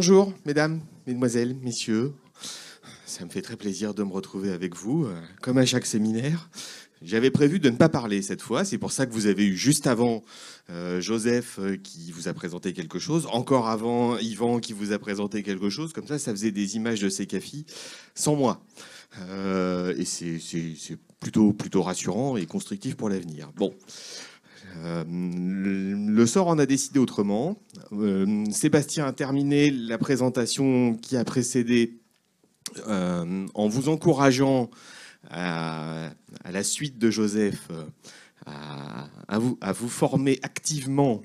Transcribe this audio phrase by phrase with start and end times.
[0.00, 2.14] Bonjour, mesdames, mesdemoiselles, messieurs.
[3.04, 6.48] Ça me fait très plaisir de me retrouver avec vous, euh, comme à chaque séminaire.
[7.02, 9.54] J'avais prévu de ne pas parler cette fois, c'est pour ça que vous avez eu
[9.54, 10.24] juste avant
[10.70, 14.98] euh, Joseph euh, qui vous a présenté quelque chose, encore avant Yvan qui vous a
[14.98, 17.66] présenté quelque chose, comme ça ça faisait des images de Secafi
[18.14, 18.64] sans moi.
[19.18, 23.52] et c'est plutôt, plutôt rassurant et constructif pour l'avenir.
[23.54, 23.74] Bon,
[24.76, 27.56] le sort en a décidé autrement.
[28.50, 31.98] Sébastien a terminé la présentation qui a précédé
[32.86, 34.70] en vous encourageant
[35.28, 36.10] à,
[36.50, 37.68] la suite de Joseph
[38.46, 41.22] à, vous, à vous, former activement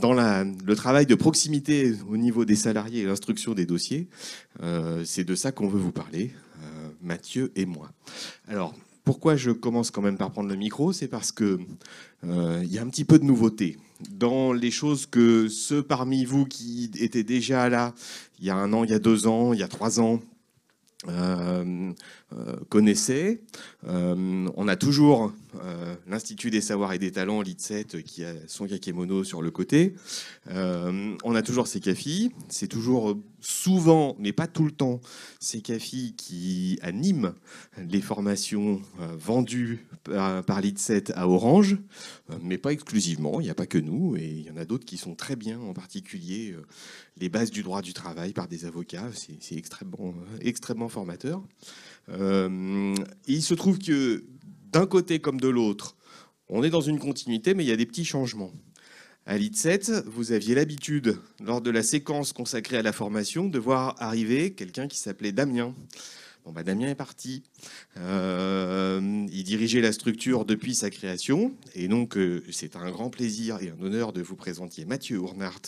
[0.00, 4.08] dans le travail de proximité au niveau des salariés et l'instruction des dossiers.
[5.04, 6.32] C'est de ça qu'on veut vous parler,
[7.00, 7.90] Mathieu et moi.
[8.48, 11.60] Alors, pourquoi je commence quand même par prendre le micro C'est parce que
[12.22, 13.76] il y a un petit peu de nouveauté.
[14.10, 17.94] Dans les choses que ceux parmi vous qui étaient déjà là
[18.38, 20.20] il y a un an, il y a deux ans, il y a trois ans,
[21.08, 21.92] euh,
[22.36, 23.42] euh, connaissait.
[23.86, 25.32] Euh, on a toujours
[26.08, 29.94] l'Institut des savoirs et des talents, l'ITSET, qui a son kakémono sur le côté.
[30.50, 32.32] on a toujours CECAFI.
[32.48, 35.00] C'est toujours souvent, mais pas tout le temps,
[35.38, 37.34] CECAFI qui anime
[37.78, 38.82] les formations
[39.16, 41.78] vendues par, par l'ITSET à Orange,
[42.42, 43.40] mais pas exclusivement.
[43.40, 45.36] Il n'y a pas que nous, et il y en a d'autres qui sont très
[45.36, 46.56] bien, en particulier
[47.16, 49.10] les bases du droit du travail par des avocats.
[49.40, 49.56] C'est
[50.40, 51.42] extrêmement formateur.
[52.10, 52.94] Euh,
[53.26, 54.24] il se trouve que
[54.72, 55.96] d'un côté comme de l'autre,
[56.48, 58.52] on est dans une continuité, mais il y a des petits changements.
[59.26, 63.96] À l'IT7, vous aviez l'habitude, lors de la séquence consacrée à la formation, de voir
[63.98, 65.74] arriver quelqu'un qui s'appelait Damien.
[66.44, 67.42] Bon, bah, Damien est parti.
[67.96, 71.56] Euh, il dirigeait la structure depuis sa création.
[71.74, 75.62] Et donc, euh, c'est un grand plaisir et un honneur de vous présenter Mathieu Ournart,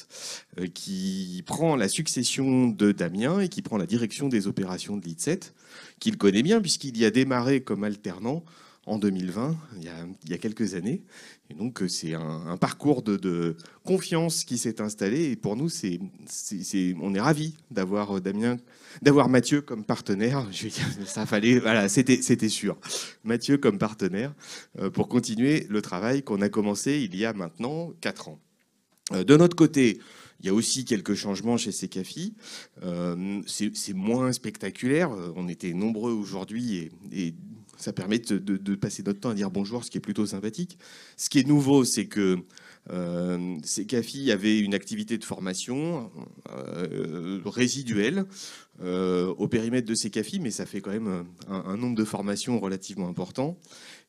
[0.60, 5.06] euh, qui prend la succession de Damien et qui prend la direction des opérations de
[5.06, 5.52] l'IT7,
[6.00, 8.44] qu'il connaît bien puisqu'il y a démarré comme alternant
[8.86, 11.02] en 2020, il y, a, quelques années.
[11.50, 15.32] Et donc, c'est un, parcours de, confiance qui s'est installé.
[15.32, 15.98] Et pour nous, c'est,
[17.02, 18.58] on est ravis d'avoir Damien,
[19.02, 20.46] d'avoir Mathieu comme partenaire.
[21.04, 22.78] Ça fallait, voilà, c'était, c'était sûr.
[23.24, 24.32] Mathieu comme partenaire
[24.78, 28.38] euh, pour continuer le travail qu'on a commencé il y a maintenant quatre ans.
[29.12, 29.98] Euh, de notre côté,
[30.40, 32.34] il y a aussi quelques changements chez Secafi.
[32.82, 35.10] Euh, c'est moins spectaculaire.
[35.34, 37.34] On était nombreux aujourd'hui et, et
[37.76, 40.78] ça permet de, passer notre temps à dire bonjour, ce qui est plutôt sympathique.
[41.16, 42.38] Ce qui est nouveau, c'est que
[42.90, 43.58] euh,
[43.88, 46.10] CAFI avait une activité de formation
[46.50, 48.24] euh, résiduelle
[48.82, 53.08] euh, au périmètre de CECAFI, mais ça fait quand même un, nombre de formations relativement
[53.08, 53.58] important.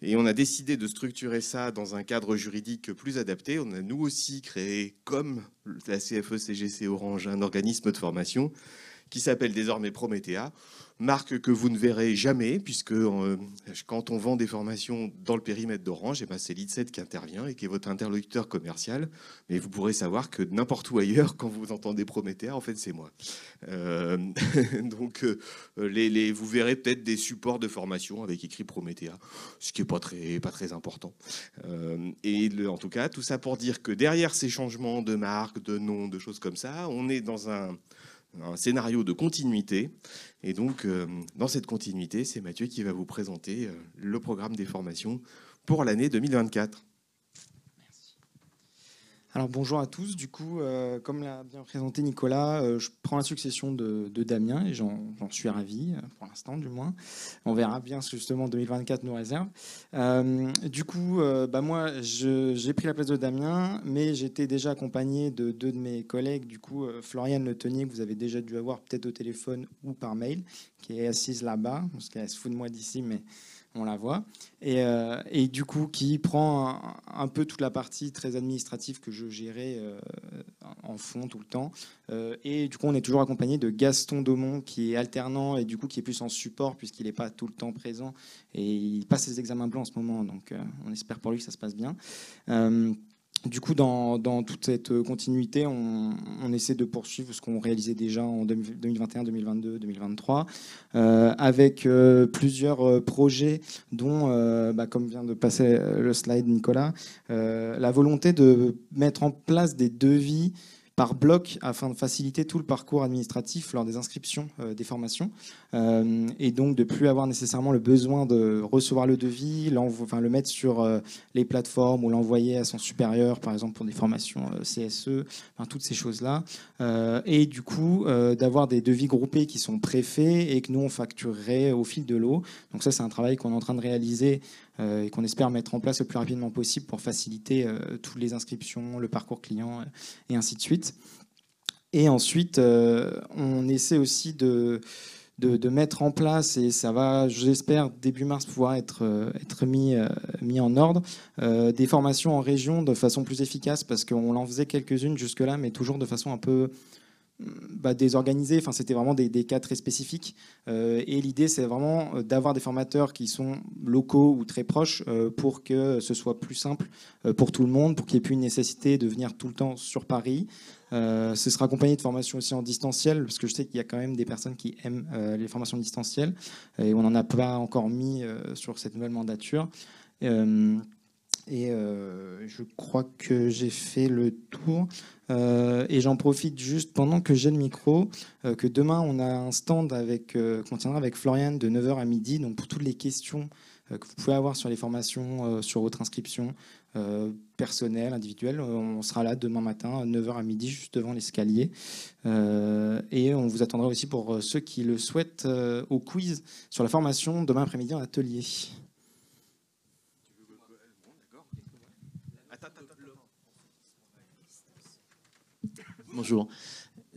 [0.02, 3.60] Et on a décidé de structurer ça dans un cadre juridique plus adapté.
[3.60, 5.42] On a nous aussi créé, comme
[5.88, 8.52] la CFE-CGC Orange, un organisme de formation
[9.10, 10.52] qui s'appelle désormais Prométhéa
[11.00, 13.38] marque que vous ne verrez jamais, puisque euh,
[13.86, 17.48] quand on vend des formations dans le périmètre d'Orange, eh ben c'est l'ITSET qui intervient
[17.48, 19.10] et qui est votre interlocuteur commercial.
[19.50, 22.94] Mais vous pourrez savoir que n'importe où ailleurs, quand vous entendez Prométhée, en fait, c'est
[22.94, 23.12] moi.
[23.68, 24.18] Euh,
[24.84, 25.40] donc, euh,
[26.34, 29.10] vous verrez peut-être des supports de formation avec écrit Prométhée,
[29.60, 31.14] ce qui n'est pas très important.
[32.24, 35.78] et en tout cas, tout ça pour dire que derrière ces changements de marque, de
[35.78, 37.78] nom, de choses comme ça, on est dans un
[38.44, 39.92] un scénario de continuité.
[40.44, 41.06] Et donc, euh,
[41.36, 45.22] dans cette continuité, c'est Mathieu qui va vous présenter euh, le programme des formations
[45.66, 46.87] pour l'année 2024.
[49.38, 50.16] Alors bonjour à tous.
[50.16, 54.66] Du coup, euh, comme l'a bien présenté Nicolas, euh, je prends la succession de, Damien
[54.66, 56.96] et j'en suis ravi, euh, pour l'instant du moins.
[57.46, 59.48] On verra bien ce justement 2024 nous réserve.
[60.64, 61.20] du coup,
[61.52, 65.78] bah moi, j'ai pris la place de Damien, mais j'étais déjà accompagné de deux de
[65.78, 66.48] mes collègues.
[66.48, 69.94] Du coup, Floriane Le Tenier, que vous avez déjà dû avoir peut-être au téléphone ou
[69.94, 70.42] par mail,
[70.82, 73.22] qui est assise là-bas, parce qu'elle se fout de moi d'ici, mais
[73.76, 74.24] on la voit,
[74.66, 79.28] euh, et, du coup qui prend un, peu toute la partie très administrative que je
[79.30, 80.00] gérais euh,
[80.84, 81.72] en fond tout le temps.
[82.10, 85.66] Euh, et du coup, on est toujours accompagné de Gaston Daumont qui est alternant et
[85.66, 88.14] du coup qui est plus en support puisqu'il n'est pas tout le temps présent
[88.54, 90.54] et il passe ses examens blancs en ce moment, donc
[90.86, 91.96] on espère pour lui que ça se passe bien.
[93.46, 96.12] Du coup, dans, toute cette continuité, on,
[96.54, 100.46] essaie de poursuivre ce qu'on réalisait déjà en 2021, 2022, 2023,
[100.94, 103.62] avec euh, plusieurs euh, projets,
[103.92, 106.94] dont, euh, bah, comme vient de passer le slide Nicolas,
[107.30, 110.54] la volonté de mettre en place des devis
[110.98, 115.30] par bloc afin de faciliter tout le parcours administratif lors des inscriptions des formations
[115.74, 120.50] et donc de plus avoir nécessairement le besoin de recevoir le devis, enfin, le mettre
[120.50, 120.86] sur
[121.36, 125.24] les plateformes ou l'envoyer à son supérieur, par exemple pour des formations CSE,
[125.70, 126.44] toutes ces choses-là.
[127.26, 128.06] et du coup,
[128.40, 132.16] d'avoir des devis groupés qui sont préfaits et que nous, on facturerait au fil de
[132.16, 132.42] l'eau.
[132.72, 134.42] Donc ça, c'est un travail qu'on est en train de réaliser euh,
[134.80, 138.34] et qu'on espère mettre en place le plus rapidement possible pour faciliter euh, toutes les
[138.34, 139.84] inscriptions, le parcours client
[140.30, 140.94] et ainsi de suite.
[141.94, 144.82] Et ensuite, euh, on essaie aussi de,
[145.40, 149.96] de, mettre en place, et ça va, j'espère, début mars pouvoir être, être mis,
[150.42, 151.02] mis en ordre,
[151.40, 155.72] des formations en région de façon plus efficace, parce qu'on en faisait quelques-unes jusque-là, mais
[155.72, 156.70] toujours de façon un peu
[157.40, 158.58] bah, désorganisé.
[158.58, 160.36] Enfin, c'était vraiment des, cas très spécifiques.
[160.68, 165.04] Euh, et l'idée, c'est vraiment euh, d'avoir des formateurs qui sont locaux ou très proches
[165.08, 166.90] euh, pour que ce soit plus simple
[167.36, 169.54] pour tout le monde, pour qu'il n'y ait plus une nécessité de venir tout le
[169.54, 170.48] temps sur Paris.
[170.92, 173.84] ce sera accompagné de formations aussi en distanciel, parce que je sais qu'il y a
[173.84, 175.08] quand même des personnes qui aiment
[175.38, 176.34] les formations distancielles,
[176.80, 178.24] et on n'en a pas encore mis
[178.54, 179.70] sur cette nouvelle mandature.
[181.50, 184.88] Et euh, je crois que j'ai fait le tour.
[185.30, 188.10] Euh, et j'en profite juste pendant que j'ai le micro,
[188.46, 190.38] euh, que demain on a un stand avec,
[190.70, 192.40] qu'on tiendra avec Florian de 9h à midi.
[192.40, 193.50] Donc pour toutes les questions
[193.90, 196.54] que vous pouvez avoir sur les formations, sur votre inscription
[197.56, 201.72] personnelle, individuelle, on sera là demain matin à 9h à midi, juste devant l'escalier.
[202.26, 205.48] et on vous attendra aussi pour ceux qui le souhaitent
[205.90, 208.44] au quiz sur la formation demain après-midi en atelier.
[216.18, 216.48] Bonjour.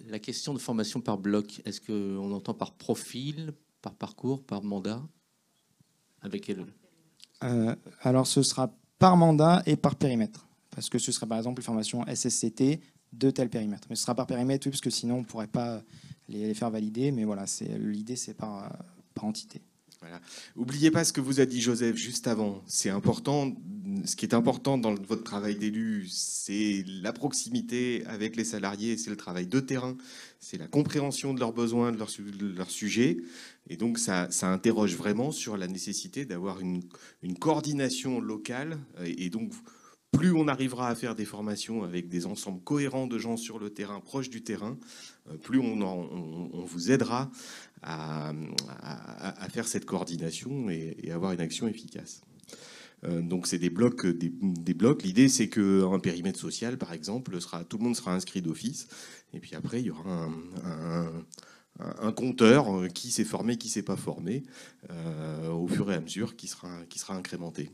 [0.08, 5.02] La question de formation par bloc, est-ce qu'on entend par profil, par parcours, par mandat?
[6.20, 6.52] Avec
[7.43, 10.47] euh, Alors, ce sera par mandat et par périmètre.
[10.69, 12.79] Parce que ce sera par exemple une formation SSCT
[13.14, 13.88] de tel périmètre.
[13.88, 15.82] Mais ce sera par périmètre, oui, parce que sinon on ne pourrait pas
[16.29, 17.11] les, faire valider.
[17.11, 17.46] Mais voilà,
[17.79, 18.70] l'idée, c'est par,
[19.14, 19.62] par entité.
[20.00, 20.23] Voilà.
[20.56, 22.62] Oubliez pas ce que vous a dit Joseph juste avant.
[22.67, 23.55] C'est important.
[24.06, 29.11] Ce qui est important dans votre travail d'élu, c'est la proximité avec les salariés, c'est
[29.11, 29.99] le travail de terrain,
[30.38, 32.11] c'est la compréhension de leurs besoins, de leurs
[32.56, 33.19] leur sujets.
[33.69, 36.82] Et donc ça, interroge vraiment sur la nécessité d'avoir une,
[37.23, 38.79] une, coordination locale.
[39.05, 39.53] Et donc
[40.12, 43.71] plus on arrivera à faire des formations avec des ensembles cohérents de gens sur le
[43.71, 44.77] terrain, proches du terrain,
[45.31, 47.31] euh, plus on, vous aidera
[47.83, 48.33] à,
[49.51, 52.23] faire cette coordination et, avoir une action efficace.
[53.05, 55.03] Euh, donc c'est des blocs, des, blocs.
[55.03, 58.89] L'idée c'est qu'un périmètre social, par exemple, tout le monde sera inscrit d'office,
[59.33, 60.29] et puis après il y aura
[61.79, 64.43] un, compteur euh, qui s'est formé, qui s'est pas formé,
[65.51, 67.71] au fur et à mesure, qui sera incrémenté.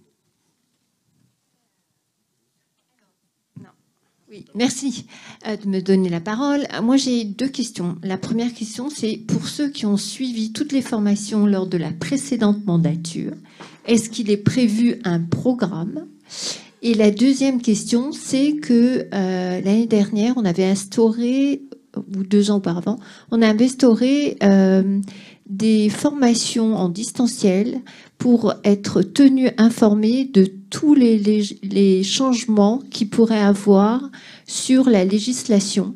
[4.28, 5.06] Oui, merci
[5.46, 6.67] euh, de me donner la parole.
[6.75, 7.96] Euh, moi, j'ai deux questions.
[8.02, 11.93] La première question, c'est pour ceux qui ont suivi toutes les formations lors de la
[11.93, 13.34] précédente mandature,
[13.87, 16.06] est-ce qu'il est prévu un programme?
[16.82, 21.62] Et la deuxième question, c'est que euh, l'année dernière, on avait instauré,
[21.96, 22.99] ou deux ans auparavant,
[23.31, 24.37] on a instauré
[25.48, 27.81] des formations en distanciel
[28.19, 31.19] pour être tenu informé de tous les,
[31.62, 34.10] les, changements qui pourraient avoir
[34.46, 35.94] sur la législation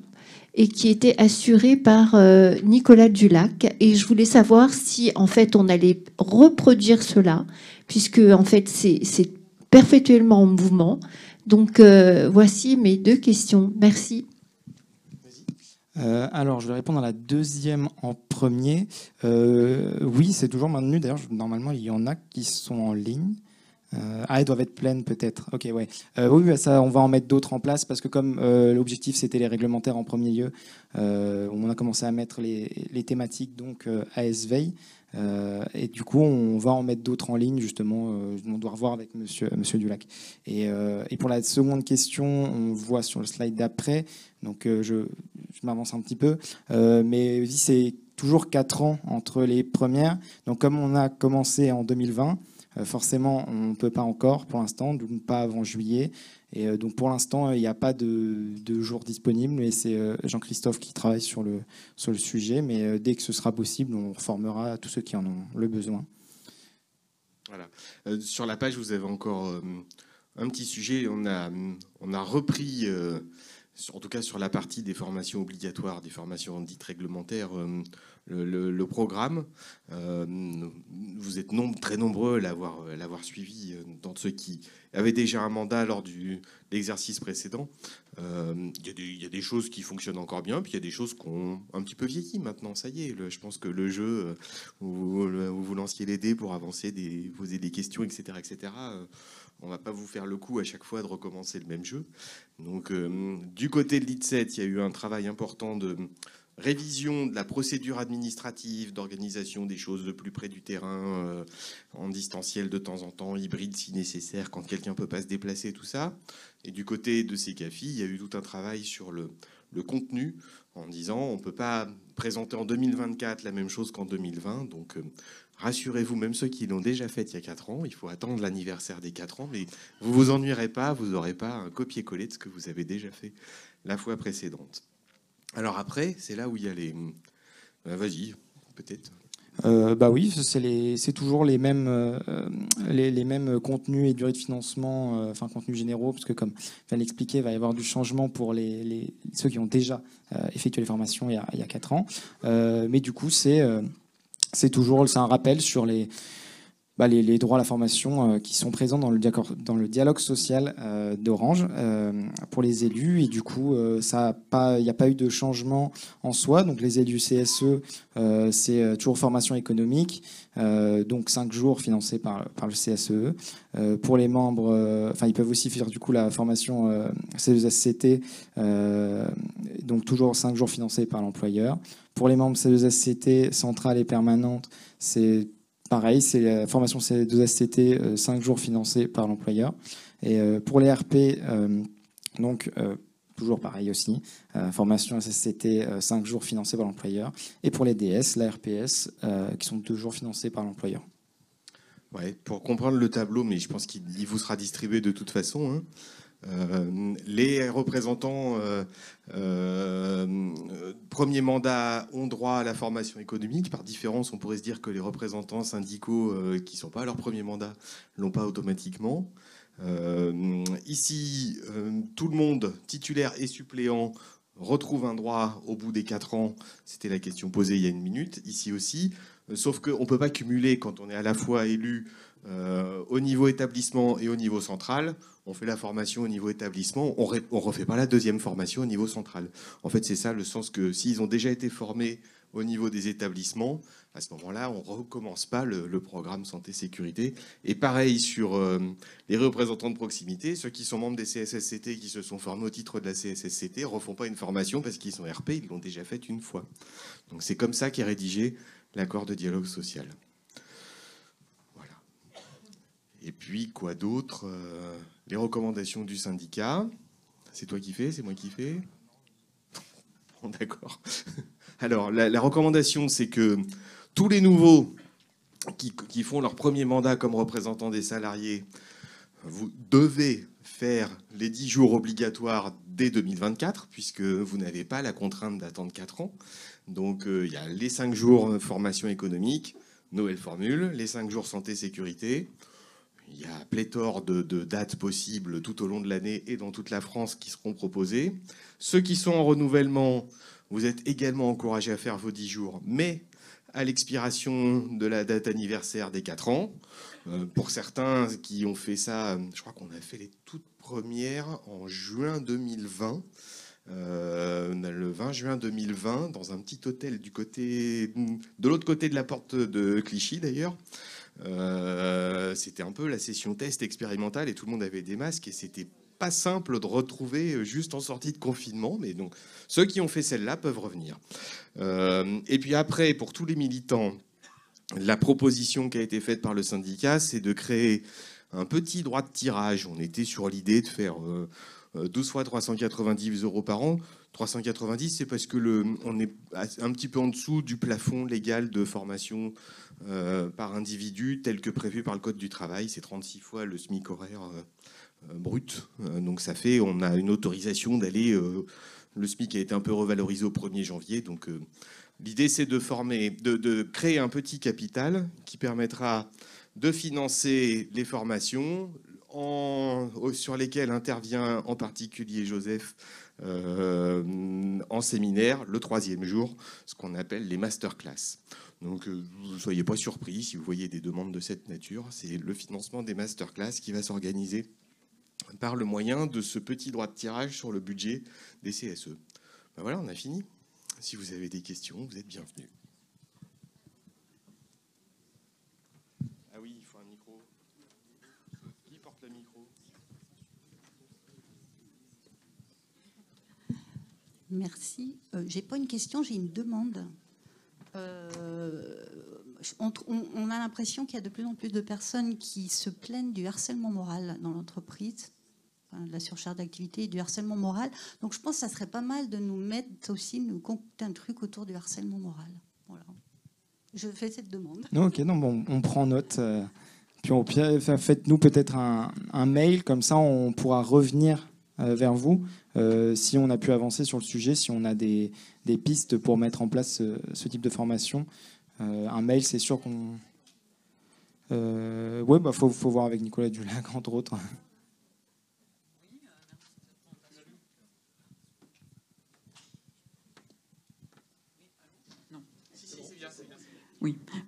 [0.54, 3.74] et qui étaient assurés par euh, Nicolas Dulac.
[3.80, 7.44] Et je voulais savoir si en fait on allait reproduire cela,
[7.86, 9.32] puisque en fait c'est
[9.70, 11.00] perpétuellement en mouvement.
[11.46, 13.72] Donc euh, voici mes deux questions.
[13.80, 14.26] Merci.
[16.00, 18.88] Euh, alors, je vais répondre à la deuxième en premier.
[19.24, 21.00] Euh, oui, c'est toujours maintenu.
[21.00, 23.34] D'ailleurs, normalement, il y en a qui sont en ligne.
[23.92, 25.50] Euh, ah, elles doivent être pleines peut-être.
[25.52, 25.88] Ok, ouais.
[26.16, 29.48] oui, ça, on va en mettre d'autres en place parce que comme l'objectif c'était les
[29.48, 30.52] réglementaires en premier lieu,
[30.94, 33.88] on a commencé à mettre les, thématiques donc.
[35.16, 38.14] Euh, et du coup, on va en mettre d'autres en ligne, justement.
[38.46, 40.06] On doit revoir avec monsieur, monsieur Dulac.
[40.46, 40.68] Et,
[41.10, 44.04] et, pour la seconde question, on voit sur le slide d'après.
[44.44, 45.06] Donc, je,
[45.52, 46.38] je m'avance un petit peu.
[46.68, 50.18] mais c'est toujours 4 ans entre les premières.
[50.46, 52.38] Donc, comme on a commencé en 2020,
[52.84, 56.12] forcément, on ne peut pas encore pour l'instant, pas avant juillet.
[56.52, 59.94] Et euh, donc pour l'instant, il n'y a pas de, de jour disponible, mais c'est
[59.94, 61.62] euh, Jean-Christophe qui travaille sur le,
[61.96, 62.62] sur le sujet.
[62.62, 65.68] Mais euh, dès que ce sera possible, on reformera tous ceux qui en ont le
[65.68, 66.04] besoin.
[67.48, 67.68] Voilà.
[68.20, 69.60] sur la page, vous avez encore
[70.36, 71.08] un petit sujet.
[71.10, 71.50] On a,
[72.00, 72.86] on a repris
[73.94, 77.82] en tout cas sur la partie des formations obligatoires, des formations dites réglementaires, euh,
[78.26, 79.46] le, programme.
[79.92, 80.26] Euh,
[81.16, 81.50] vous êtes
[81.80, 84.60] très nombreux à l'avoir suivi euh, dans ceux qui
[84.92, 86.10] avaient déjà un mandat lors de
[86.70, 87.68] l'exercice précédent.
[88.18, 91.14] Il y, a des choses qui fonctionnent encore bien, puis il y a des choses
[91.14, 92.74] qui ont un petit peu vieilli maintenant.
[92.74, 94.36] Ça y est, je pense que le jeu
[94.82, 95.26] où,
[95.62, 98.72] vous lanciez les dés pour avancer, des, poser des questions, etc., etc
[99.62, 102.04] on va pas vous faire le coup à chaque fois de recommencer le même jeu.
[102.58, 105.96] Donc, euh, du côté de l'IT7, il y a eu un travail important de
[106.60, 111.44] révision de la procédure administrative, d'organisation des choses de plus près du terrain, euh,
[111.94, 115.72] en distanciel de temps en temps, hybride si nécessaire, quand quelqu'un peut pas se déplacer,
[115.72, 116.16] tout ça.
[116.64, 119.30] Et du côté de ces CAFI, il y a eu tout un travail sur le,
[119.72, 120.36] le contenu,
[120.74, 124.66] en disant on ne peut pas présenter en 2024 la même chose qu'en 2020.
[124.66, 125.02] Donc, euh,
[125.60, 128.42] rassurez-vous, même ceux qui l'ont déjà fait il y a 4 ans, il faut attendre
[128.42, 129.66] l'anniversaire des 4 ans, mais
[130.00, 133.10] vous vous ennuierez pas, vous n'aurez pas un copier-coller de ce que vous avez déjà
[133.10, 133.32] fait
[133.84, 134.82] la fois précédente.
[135.54, 136.94] Alors après, c'est là où il y a les...
[137.84, 138.34] Ben, vas-y,
[138.74, 139.10] peut-être.
[139.64, 140.32] Euh, bah oui,
[140.96, 142.18] c'est toujours les mêmes, euh,
[142.88, 146.52] les, mêmes contenus et durées de financement, enfin contenus généraux, parce que comme
[146.90, 150.00] je l'expliquer, il va y avoir du changement pour les, ceux qui ont déjà
[150.54, 152.06] effectué les formations il y a, il y a 4 ans.
[152.44, 153.60] mais du coup, c'est
[154.52, 156.08] c'est toujours un rappel sur les,
[157.00, 160.18] bah, les, droits à la formation euh, qui sont présents dans le, dans le dialogue
[160.18, 162.12] social euh, d'Orange euh,
[162.50, 163.22] pour les élus.
[163.22, 165.92] Et du coup, il n'y a pas eu de changement
[166.22, 166.62] en soi.
[166.62, 167.80] Donc les élus CSE,
[168.50, 170.22] c'est toujours formation économique,
[170.56, 173.32] donc 5 jours financés par, le CSE.
[174.02, 176.90] pour les membres, enfin ils peuvent aussi faire du coup la formation
[177.38, 178.20] C2SCT,
[179.82, 181.78] donc toujours 5 jours financés par l'employeur.
[182.20, 185.48] Pour les membres C2SCT centrale et permanente, c'est
[185.88, 189.72] pareil, c'est la formation C2SCT, 5 euh, jours financés par l'employeur.
[190.22, 191.82] Et euh, pour les RP, euh,
[192.38, 192.70] donc
[193.36, 194.20] toujours pareil aussi,
[194.70, 197.32] formation SSCT, 5 jours financés par l'employeur.
[197.62, 199.12] Et pour les DS, la RPS,
[199.58, 201.02] qui sont 2 jours financés par l'employeur.
[202.12, 205.72] Ouais, pour comprendre le tableau, mais je pense qu'il vous sera distribué de toute façon.
[205.72, 205.82] Hein.
[206.48, 208.82] Euh, les représentants euh,
[209.34, 210.52] euh,
[211.10, 213.70] premier mandat ont droit à la formation économique.
[213.70, 217.04] Par différence, on pourrait se dire que les représentants syndicaux qui ne sont pas à
[217.04, 217.72] leur premier mandat
[218.16, 219.30] l'ont pas automatiquement.
[220.86, 221.58] ici,
[222.16, 224.12] tout le monde, titulaire et suppléant,
[224.56, 226.54] retrouve un droit au bout des quatre ans.
[226.84, 228.42] C'était la question posée il y a une minute.
[228.44, 229.12] Ici aussi,
[229.54, 232.06] sauf qu'on ne peut pas cumuler quand on est à la fois élu
[232.46, 235.14] au niveau établissement et au niveau central
[235.46, 238.86] on fait la formation au niveau établissement, on ne refait pas la deuxième formation au
[238.86, 239.50] niveau central.
[239.82, 242.20] En fait, c'est ça le sens que s'ils ont déjà été formés
[242.52, 243.80] au niveau des établissements,
[244.14, 247.34] à ce moment-là, on ne recommence pas le, programme santé-sécurité.
[247.64, 248.80] Et pareil sur euh,
[249.28, 252.70] les représentants de proximité, ceux qui sont membres des CSSCT qui se sont formés au
[252.70, 255.78] titre de la CSSCT ne refont pas une formation parce qu'ils sont RP, ils l'ont
[255.78, 256.64] déjà faite une fois.
[257.30, 258.56] Donc c'est comme ça qu'est rédigé
[258.94, 260.08] l'accord de dialogue social.
[263.22, 264.98] Et puis, quoi d'autre euh,
[265.28, 266.86] les recommandations du syndicat.
[267.52, 268.80] C'est toi qui fais, c'est moi qui fais
[270.42, 271.00] D'accord.
[271.80, 273.58] Alors, la, recommandation, c'est que
[274.14, 274.94] tous les nouveaux
[275.76, 278.64] qui, font leur premier mandat comme représentants des salariés,
[279.44, 285.58] vous devez faire les 10 jours obligatoires dès 2024, puisque vous n'avez pas la contrainte
[285.58, 286.32] d'attendre 4 ans.
[286.88, 289.76] Donc, euh, il y a les 5 jours formation économique,
[290.12, 292.48] Noël formule, les 5 jours santé-sécurité,
[293.32, 296.90] il y a pléthore de, dates possibles tout au long de l'année et dans toute
[296.90, 298.34] la France qui seront proposées.
[298.78, 300.26] Ceux qui sont en renouvellement,
[300.70, 303.24] vous êtes également encouragés à faire vos 10 jours, mais
[303.72, 306.72] à l'expiration de la date anniversaire des 4 ans.
[307.28, 311.60] Euh, pour certains qui ont fait ça, je crois qu'on a fait les toutes premières
[311.68, 313.22] en juin 2020.
[313.90, 318.12] Euh, le 20 juin 2020, dans un petit hôtel du côté,
[318.58, 320.76] de l'autre côté de la porte de Clichy d'ailleurs.
[321.44, 325.48] Euh, c'était un peu la session test expérimentale et tout le monde avait des masques
[325.48, 329.34] et c'était pas simple de retrouver euh, juste en sortie de confinement, mais donc
[329.68, 331.18] ceux qui ont fait celle-là peuvent revenir.
[331.78, 334.12] Euh, et puis après, pour tous les militants,
[334.96, 338.02] la proposition qui a été faite par le syndicat, c'est de créer
[338.52, 339.86] un petit droit de tirage.
[339.86, 341.16] On était sur l'idée de faire
[341.94, 343.98] 12 fois 390 euros par an.
[344.32, 346.32] 390, c'est parce que le, on est
[346.78, 349.52] un petit peu en dessous du plafond légal de formation
[350.08, 352.88] euh, par individu tel que prévu par le Code du travail.
[352.88, 355.88] C'est 36 fois le SMIC horaire euh, euh, brut.
[355.98, 358.38] donc ça fait, on a une autorisation d'aller...
[359.14, 361.20] le SMIC a été un peu revalorisé au 1er janvier.
[361.22, 361.48] Donc
[362.24, 366.30] l'idée, c'est de former, de, créer un petit capital qui permettra
[366.76, 368.92] de financer les formations
[370.32, 372.94] sur lesquelles intervient en particulier Joseph
[373.42, 378.38] euh, en séminaire le troisième jour, ce qu'on appelle les masterclass.
[378.82, 382.06] Donc euh, ne soyez pas surpris si vous voyez des demandes de cette nature.
[382.10, 384.66] C'est le financement des masterclass qui va s'organiser
[385.58, 388.22] par le moyen de ce petit droit de tirage sur le budget
[388.62, 389.16] des CSE.
[389.76, 390.44] Ben voilà, on a fini.
[390.98, 392.68] Si vous avez des questions, vous êtes bienvenus.
[396.52, 397.42] Ah oui, il faut un micro.
[398.84, 399.66] Qui porte le micro
[404.50, 405.16] Merci.
[405.34, 407.06] Euh, j'ai pas une question, j'ai une demande.
[407.96, 409.04] Euh,
[409.78, 413.32] on, a l'impression qu'il y a de plus en plus de personnes qui se plaignent
[413.32, 415.32] du harcèlement moral dans l'entreprise,
[415.92, 417.90] de la surcharge d'activité et du harcèlement moral.
[418.22, 421.12] Donc je pense que ça serait pas mal de nous mettre aussi, nous concocter un
[421.12, 422.50] truc autour du harcèlement moral.
[422.88, 423.04] Voilà.
[423.92, 424.86] Je fais cette demande.
[424.92, 426.38] Non, ok, non, bon, on prend note.
[426.38, 426.64] euh,
[427.22, 431.49] puis au pire, faites-nous peut-être un, mail, comme ça on pourra revenir
[431.80, 432.44] vers vous
[432.76, 435.32] euh, si on a pu avancer sur le sujet, si on a des,
[435.84, 438.26] pistes pour mettre en place ce, ce type de formation.
[438.80, 440.16] Euh, un mail, c'est sûr qu'on.
[441.52, 444.36] Euh, ouais, bah faut, voir avec Nicolas Dulac, entre autres.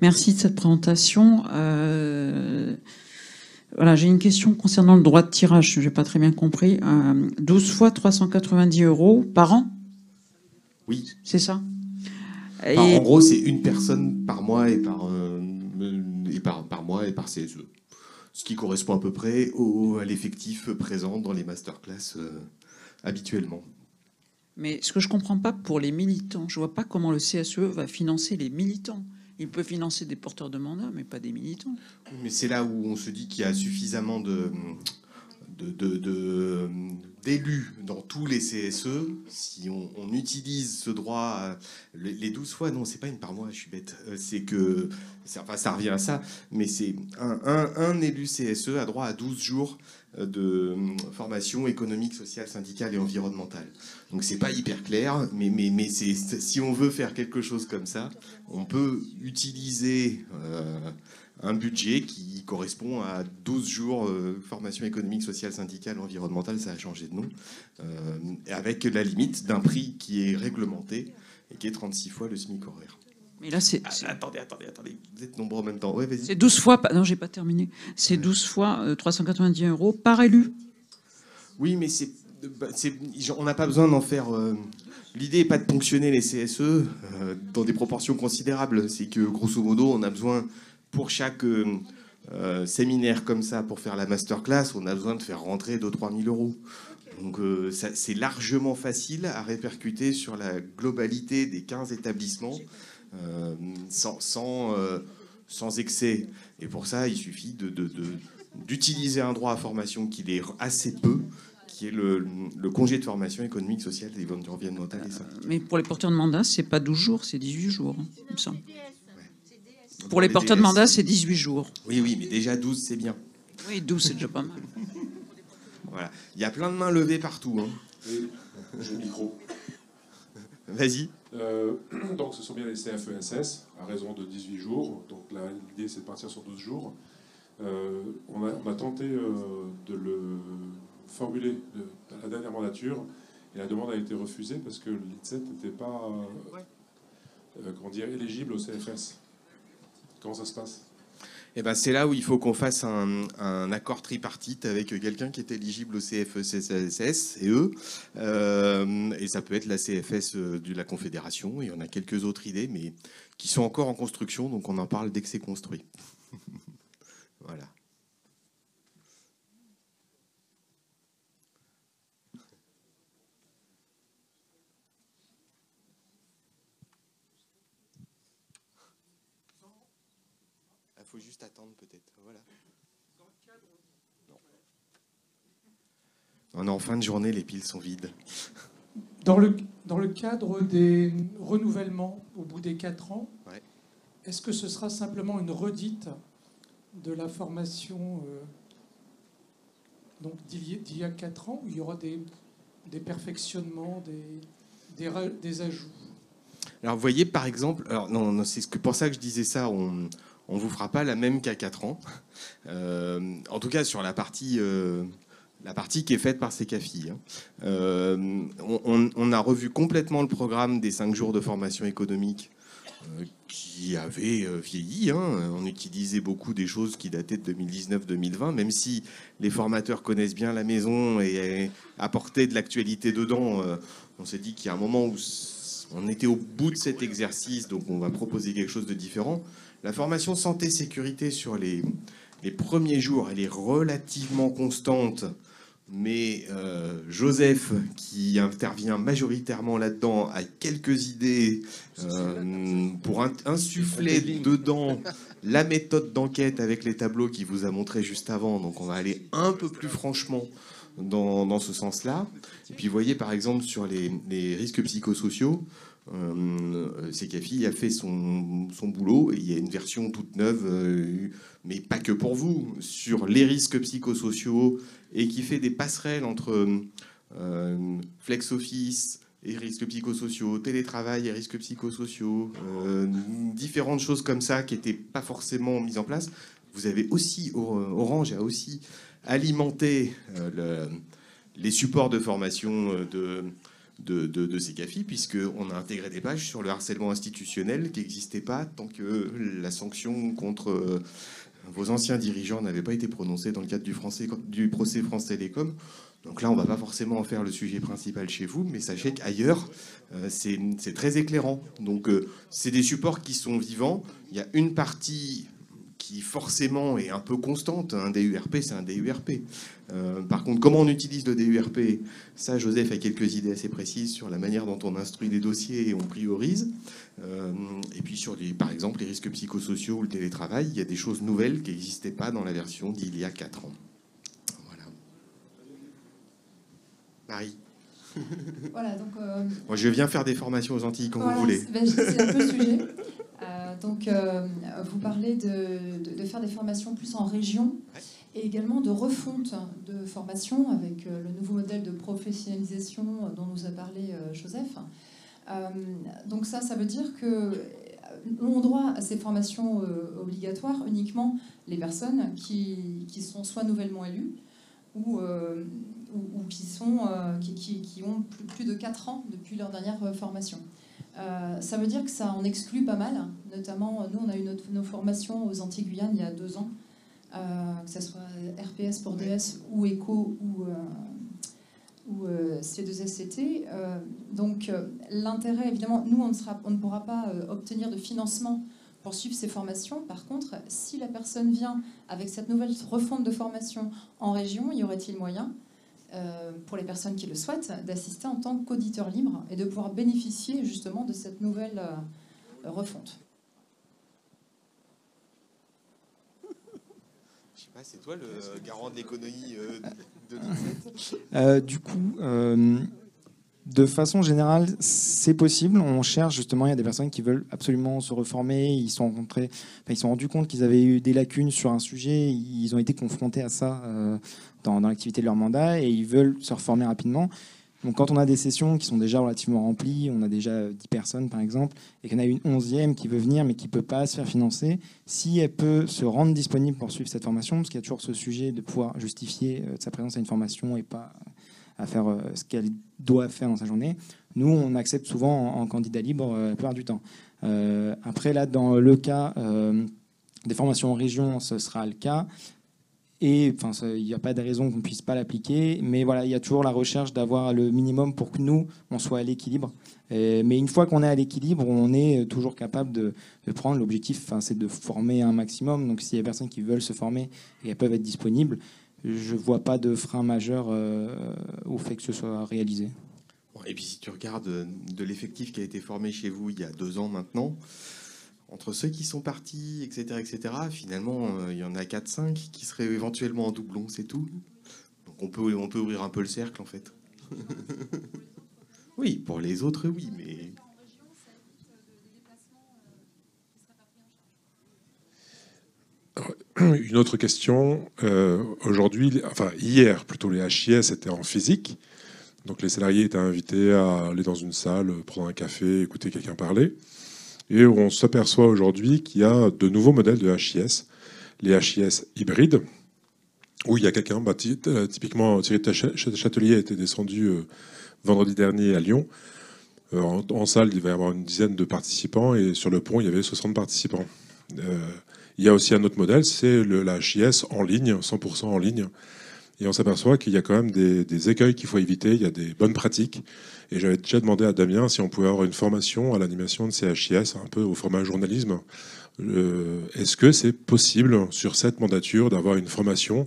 [0.01, 1.45] Merci de cette présentation.
[1.51, 2.77] Euh,
[3.77, 5.73] voilà, j'ai une question concernant le droit de tirage.
[5.73, 6.79] Je n'ai pas très bien compris.
[6.83, 9.71] Euh, 12 fois 390 euros par an,
[10.89, 11.09] Oui.
[11.25, 11.61] c'est ça?
[12.65, 15.41] En gros, c'est une personne par mois et par, euh,
[16.31, 17.59] et par, par mois et par CSE.
[18.33, 22.31] Ce qui correspond à peu près au, à l'effectif présent dans les masterclass euh,
[23.03, 23.63] habituellement.
[24.57, 27.59] Mais ce que je comprends pas pour les militants, je vois pas comment le CSE
[27.59, 29.03] va financer les militants.
[29.43, 31.75] Il peut financer des porteurs de mandat, mais pas des militants.
[32.23, 34.53] Mais c'est là où on se dit qu'il y a suffisamment de-
[37.25, 38.89] d'élus dans tous les CSE.
[39.29, 41.55] Si on, utilise ce droit, euh,
[41.95, 43.97] les, les 12 fois, non, c'est pas une par mois, je suis bête.
[44.09, 44.89] Euh, C'est que,
[45.39, 47.41] enfin, ça revient à ça, mais c'est un,
[47.77, 49.79] un- élu CSE a droit à 12 jours
[50.19, 50.77] euh, de euh,
[51.13, 53.67] formation économique, sociale, syndicale et environnementale.
[54.11, 57.87] Donc c'est pas hyper clair, mais, mais, mais si on veut faire quelque chose comme
[57.87, 58.11] ça,
[58.49, 60.91] on peut utiliser euh,
[61.43, 66.79] un budget qui correspond à 12 jours euh, formation économique, sociale, syndicale, environnementale, ça a
[66.79, 67.29] changé de nom,
[67.81, 68.19] euh,
[68.51, 71.13] avec la limite d'un prix qui est réglementé
[71.51, 72.99] et qui est 36 fois le SMIC horaire.
[73.41, 75.95] Mais là, c'est Ah, attendez, attendez, attendez, vous êtes nombreux en même temps.
[75.97, 76.81] Ouais, c'est 12 fois.
[76.95, 77.69] Non, j'ai pas terminé.
[77.97, 80.53] C'est 12 fois euh, 390 euros par élu.
[81.59, 82.11] Oui, mais c'est,
[82.61, 82.69] bah,
[83.37, 84.33] on n'a pas besoin d'en faire.
[84.33, 84.55] euh,
[85.17, 86.85] L'idée n'est pas de ponctionner les CSE euh,
[87.53, 88.89] dans des proportions considérables.
[88.89, 90.47] C'est que grosso modo, on a besoin
[90.93, 91.65] pour chaque euh,
[92.33, 96.17] euh, séminaire comme ça, pour faire la masterclass, on a besoin de faire rentrer 2-3
[96.23, 96.55] 000 euros.
[97.21, 102.59] Donc euh, c'est largement facile à répercuter sur la globalité des 15 établissements
[103.15, 103.55] euh,
[103.91, 104.75] sans, sans,
[105.49, 106.29] sans excès.
[106.61, 108.05] Et pour ça, il suffit de, de- de-
[108.67, 111.21] d'utiliser un droit à formation qui est assez peu,
[111.67, 112.27] qui est le,
[112.57, 115.01] le congé de formation économique, sociale et environnementale.
[115.07, 115.41] et syndicale.
[115.47, 117.97] Mais pour les porteurs de mandat, c'est pas 12 jours, c'est 18 jours.
[117.99, 118.59] hein, il me semble.
[120.11, 121.71] Pour les porteurs de mandat, c'est 18 jours.
[121.87, 123.17] Oui, oui, mais déjà 12, c'est bien.
[123.69, 124.61] Oui, 12, c'est déjà pas mal.
[125.91, 126.11] Voilà.
[126.35, 127.61] Il y a plein de mains levées partout.
[127.61, 127.69] hein.
[128.81, 129.37] J'ai le micro.
[130.69, 131.09] Vas-y.
[131.35, 131.75] Euh,
[132.17, 135.03] donc, ce sont bien les CFESS, à raison de 18 jours.
[135.09, 136.95] Donc, là, l'idée, c'est de partir sur 12 jours.
[137.63, 139.31] Euh, on, a, on a tenté euh,
[139.87, 140.39] de le
[141.07, 141.87] formuler de-
[142.19, 143.05] à la dernière mandature,
[143.55, 146.09] et la demande a été refusée parce que l'ITSET n'était pas
[147.61, 149.19] euh, comment dire, éligible au CFS.
[150.23, 150.83] Comment ça se passe?
[151.55, 155.41] Eh ben, c'est là où il faut qu'on fasse un, accord tripartite avec quelqu'un qui
[155.41, 157.73] est éligible au CFESS et eux.
[158.17, 161.61] Euh, et ça peut être la CFS de la Confédération.
[161.61, 162.95] Et on a quelques autres idées, mais
[163.37, 164.49] qui sont encore en construction.
[164.49, 165.85] Donc on en parle dès que c'est construit.
[167.41, 167.65] voilà.
[181.13, 182.11] Faut juste attendre peut-être.
[182.25, 182.39] Voilà.
[184.31, 184.37] Non.
[186.55, 188.11] On est en fin de journée, les piles sont vides.
[189.27, 193.63] Dans le, dans le cadre des renouvellements au bout des quatre ans, Ouais.
[194.25, 196.09] est-ce que ce sera simplement une redite
[196.95, 198.41] de la formation euh,
[200.23, 202.21] donc d'il y, a quatre ans, où il y aura des,
[202.91, 204.23] des perfectionnements, des,
[204.97, 205.89] des, ra- des ajouts?
[206.83, 209.21] Alors, vous voyez, par exemple, alors non, non, c'est ce que pour ça que je
[209.21, 209.69] disais ça.
[209.69, 210.09] On
[210.49, 212.01] on vous fera pas la même qu'à 4 ans.
[212.67, 215.05] Euh, en tout cas, sur la partie euh,
[215.65, 217.11] la partie qui est faite par CECAFI.
[217.11, 217.19] hein.
[217.63, 222.51] Euh, on, a revu complètement le programme des cinq jours de formation économique
[223.49, 225.11] qui avait vieilli.
[225.11, 225.53] hein.
[225.57, 229.05] On utilisait beaucoup des choses qui dataient de 2019-2020, même si
[229.41, 233.63] les formateurs connaissent bien la maison et apportaient de l'actualité dedans.
[234.19, 235.17] on s'est dit qu'il y a un moment où
[235.95, 239.43] on était au bout de cet exercice, donc on va proposer quelque chose de différent.
[239.83, 241.83] La formation santé-sécurité sur les,
[242.45, 245.25] les premiers jours, elle est relativement constante.
[245.95, 251.63] Mais euh, Joseph, qui intervient majoritairement là-dedans, a quelques idées
[252.05, 254.99] euh, pour in- insuffler dedans
[255.43, 258.59] la méthode d'enquête avec les tableaux qu'il vous a montré juste avant.
[258.59, 260.47] Donc on va aller un peu plus franchement
[260.97, 262.27] dans, dans ce sens-là.
[262.71, 265.63] Et puis vous voyez par exemple sur les, les risques psychosociaux,
[266.13, 271.29] euh, Sekafi a fait son, boulot et il y a une version toute neuve, euh,
[271.65, 274.79] mais pas que pour vous, sur les risques psychosociaux
[275.13, 276.67] et qui fait des passerelles entre
[277.39, 282.53] euh, flex office et risques psychosociaux, télétravail et risques psychosociaux,
[282.85, 283.07] euh,
[283.55, 286.31] différentes choses comme ça qui n'étaient pas forcément mises en place.
[286.75, 288.81] Vous avez aussi, Orange a aussi
[289.25, 290.51] alimenté euh,
[290.89, 290.97] le-
[291.57, 293.43] les supports de formation euh,
[294.05, 298.01] de, de, de, de CECAFI, puisqu'on a intégré des pages sur le harcèlement institutionnel qui
[298.01, 301.03] n'existait pas tant que la sanction contre euh,
[301.73, 304.29] vos anciens dirigeants n'avait pas été prononcée dans le cadre du, français,
[304.71, 305.75] procès France Télécom.
[306.25, 309.13] Donc là, on va pas forcément en faire le sujet principal chez vous, mais sachez
[309.13, 309.69] qu'ailleurs,
[310.15, 311.63] euh, c'est c'est très éclairant.
[311.81, 314.05] Donc, euh, c'est des supports qui sont vivants.
[314.31, 315.47] Il y a une partie
[316.03, 317.95] qui forcément est un peu constante.
[317.95, 319.43] Un DURP, c'est un DURP.
[319.93, 321.79] Euh, par contre, comment on utilise le DURP
[322.35, 325.89] Ça, Joseph a quelques idées assez précises sur la manière dont on instruit les dossiers
[325.91, 326.71] et on priorise.
[327.23, 327.53] Euh,
[327.97, 330.85] et puis, sur les, par exemple, les risques psychosociaux ou le télétravail, il y a
[330.85, 333.73] des choses nouvelles qui n'existaient pas dans la version d'il y a 4 ans.
[334.67, 334.83] Voilà.
[337.29, 337.57] Marie
[338.73, 339.13] Voilà, donc.
[339.21, 341.63] euh, Moi, je viens faire des formations aux Antilles quand voilà, vous voulez.
[341.73, 342.79] ben, c'est un peu le sujet.
[343.83, 344.47] Donc, euh,
[344.91, 347.75] vous parlez de, de- de faire des formations plus en région
[348.35, 349.55] et également de refonte
[349.87, 353.05] de formation avec euh, le nouveau modèle de professionnalisation
[353.37, 354.77] dont nous a parlé euh, Joseph.
[355.51, 355.69] Euh,
[356.29, 357.53] donc ça, ça veut dire que
[358.41, 364.05] ont droit à ces formations euh, obligatoires uniquement les personnes qui, qui sont soit nouvellement
[364.05, 364.35] élues
[364.95, 365.65] ou, euh,
[366.15, 367.01] ou, ou qui, sont,
[367.41, 370.59] qui, qui- qui ont plus, plus de 4 ans depuis leur dernière formation.
[371.61, 374.43] Ça veut dire que ça en exclut pas mal, notamment euh, nous on a eu
[374.43, 376.71] notre- nos formations aux Antilles-Guyane il y a deux ans,
[377.35, 378.21] euh, que ce soit
[378.59, 380.75] RPS pour DS ou ECO ou, euh,
[382.09, 383.65] ou euh, C2SCT.
[383.69, 383.99] Euh,
[384.33, 388.63] donc euh, l'intérêt, évidemment, nous on ne, sera, on ne pourra pas obtenir de financement
[389.03, 390.03] pour suivre ces formations.
[390.03, 394.85] Par contre, si la personne vient avec cette nouvelle refonte de formation en région, y
[394.85, 395.53] aurait-il moyen
[396.67, 400.65] pour les personnes qui le souhaitent, d'assister en tant qu'auditeur libre et de pouvoir bénéficier
[400.65, 401.81] justement de cette nouvelle
[402.65, 403.19] refonte?
[407.75, 409.81] Pas, c'est toi le garant de l'économie euh,
[410.31, 410.39] de
[411.35, 412.79] Euh, du coup, euh,
[413.67, 415.81] de façon générale, c'est possible.
[415.81, 418.75] On cherche justement, il y a des personnes qui veulent absolument se reformer.
[418.75, 419.51] Ils sont rencontrés,
[419.89, 422.31] ils sont rendus compte qu'ils avaient eu des lacunes sur un sujet.
[422.31, 424.19] Ils ont été confrontés à ça euh,
[424.65, 427.31] dans l'activité de leur mandat et ils veulent se reformer rapidement.
[427.85, 430.89] Donc, quand on a des sessions qui sont déjà relativement remplies, on a déjà 10
[430.89, 433.83] personnes par exemple, et en a une onzième qui veut venir mais qui ne peut
[433.83, 437.71] pas se faire financer, si elle peut se rendre disponible pour suivre cette formation, parce
[437.71, 440.77] qu'il y a toujours ce sujet de pouvoir justifier euh, sa présence à une formation
[440.77, 441.13] et pas
[441.77, 443.97] à faire euh, ce qu'elle doit faire dans sa journée.
[444.37, 447.01] Nous, on accepte souvent en, candidat libre euh, la plupart du temps.
[448.05, 449.35] Après, là, dans le cas
[450.47, 452.29] des formations en région, ce sera le cas.
[453.25, 455.79] Et il n'y a pas de raison qu'on ne puisse pas l'appliquer.
[455.81, 458.99] Mais voilà, il y a toujours la recherche d'avoir le minimum pour que nous, on
[458.99, 459.73] soit à l'équilibre.
[460.11, 463.15] Mais une fois qu'on est à l'équilibre, on est toujours capable de,
[463.55, 465.87] prendre l'objectif, enfin, c'est de former un maximum.
[465.87, 467.31] Donc s'il y a des personnes qui veulent se former
[467.65, 468.59] et elles peuvent être disponibles,
[469.05, 471.15] je ne vois pas de frein majeur euh,
[471.65, 472.89] au fait que ce soit réalisé.
[473.67, 476.59] Et puis si tu regardes euh, de l'effectif qui a été formé chez vous il
[476.59, 477.57] y a deux ans maintenant,
[478.53, 482.67] entre ceux qui sont partis, etc., etc., finalement, euh, il y en a 4-5 qui
[482.67, 484.29] seraient éventuellement en doublon, c'est tout.
[485.07, 486.93] Donc on peut, on peut ouvrir un peu le cercle, en fait.
[488.99, 490.53] oui, pour les autres, oui, mais...
[496.61, 497.91] Une autre question.
[498.05, 501.79] euh, Aujourd'hui, enfin hier plutôt, les HIS étaient en physique.
[502.45, 506.35] Donc les salariés étaient invités à aller dans une salle, prendre un café, écouter quelqu'un
[506.35, 506.75] parler.
[507.53, 510.87] Et on s'aperçoit aujourd'hui qu'il y a de nouveaux modèles de HIS,
[511.43, 512.63] les HIS hybrides,
[513.67, 514.21] Oui, il y a quelqu'un.
[514.21, 515.61] Bah, typiquement, Thierry
[515.95, 517.31] Châtelier était descendu
[518.05, 519.07] vendredi dernier à Lyon.
[519.95, 523.01] En, en, salle, il va y avoir une dizaine de participants et sur le pont,
[523.01, 524.07] il y avait 60 participants.
[524.57, 528.89] il y a aussi un autre modèle, c'est la HIS en ligne, 100% en ligne.
[529.61, 532.27] Et on s'aperçoit qu'il y a quand même des, écueils qu'il faut éviter, il y
[532.27, 533.23] a des bonnes pratiques.
[533.73, 536.73] Et j'avais déjà demandé à Damien si on pouvait avoir une formation à l'animation de
[536.73, 538.61] CHIS, un peu au format journalisme.
[539.19, 543.27] Euh, est-ce que c'est possible sur cette mandature d'avoir une formation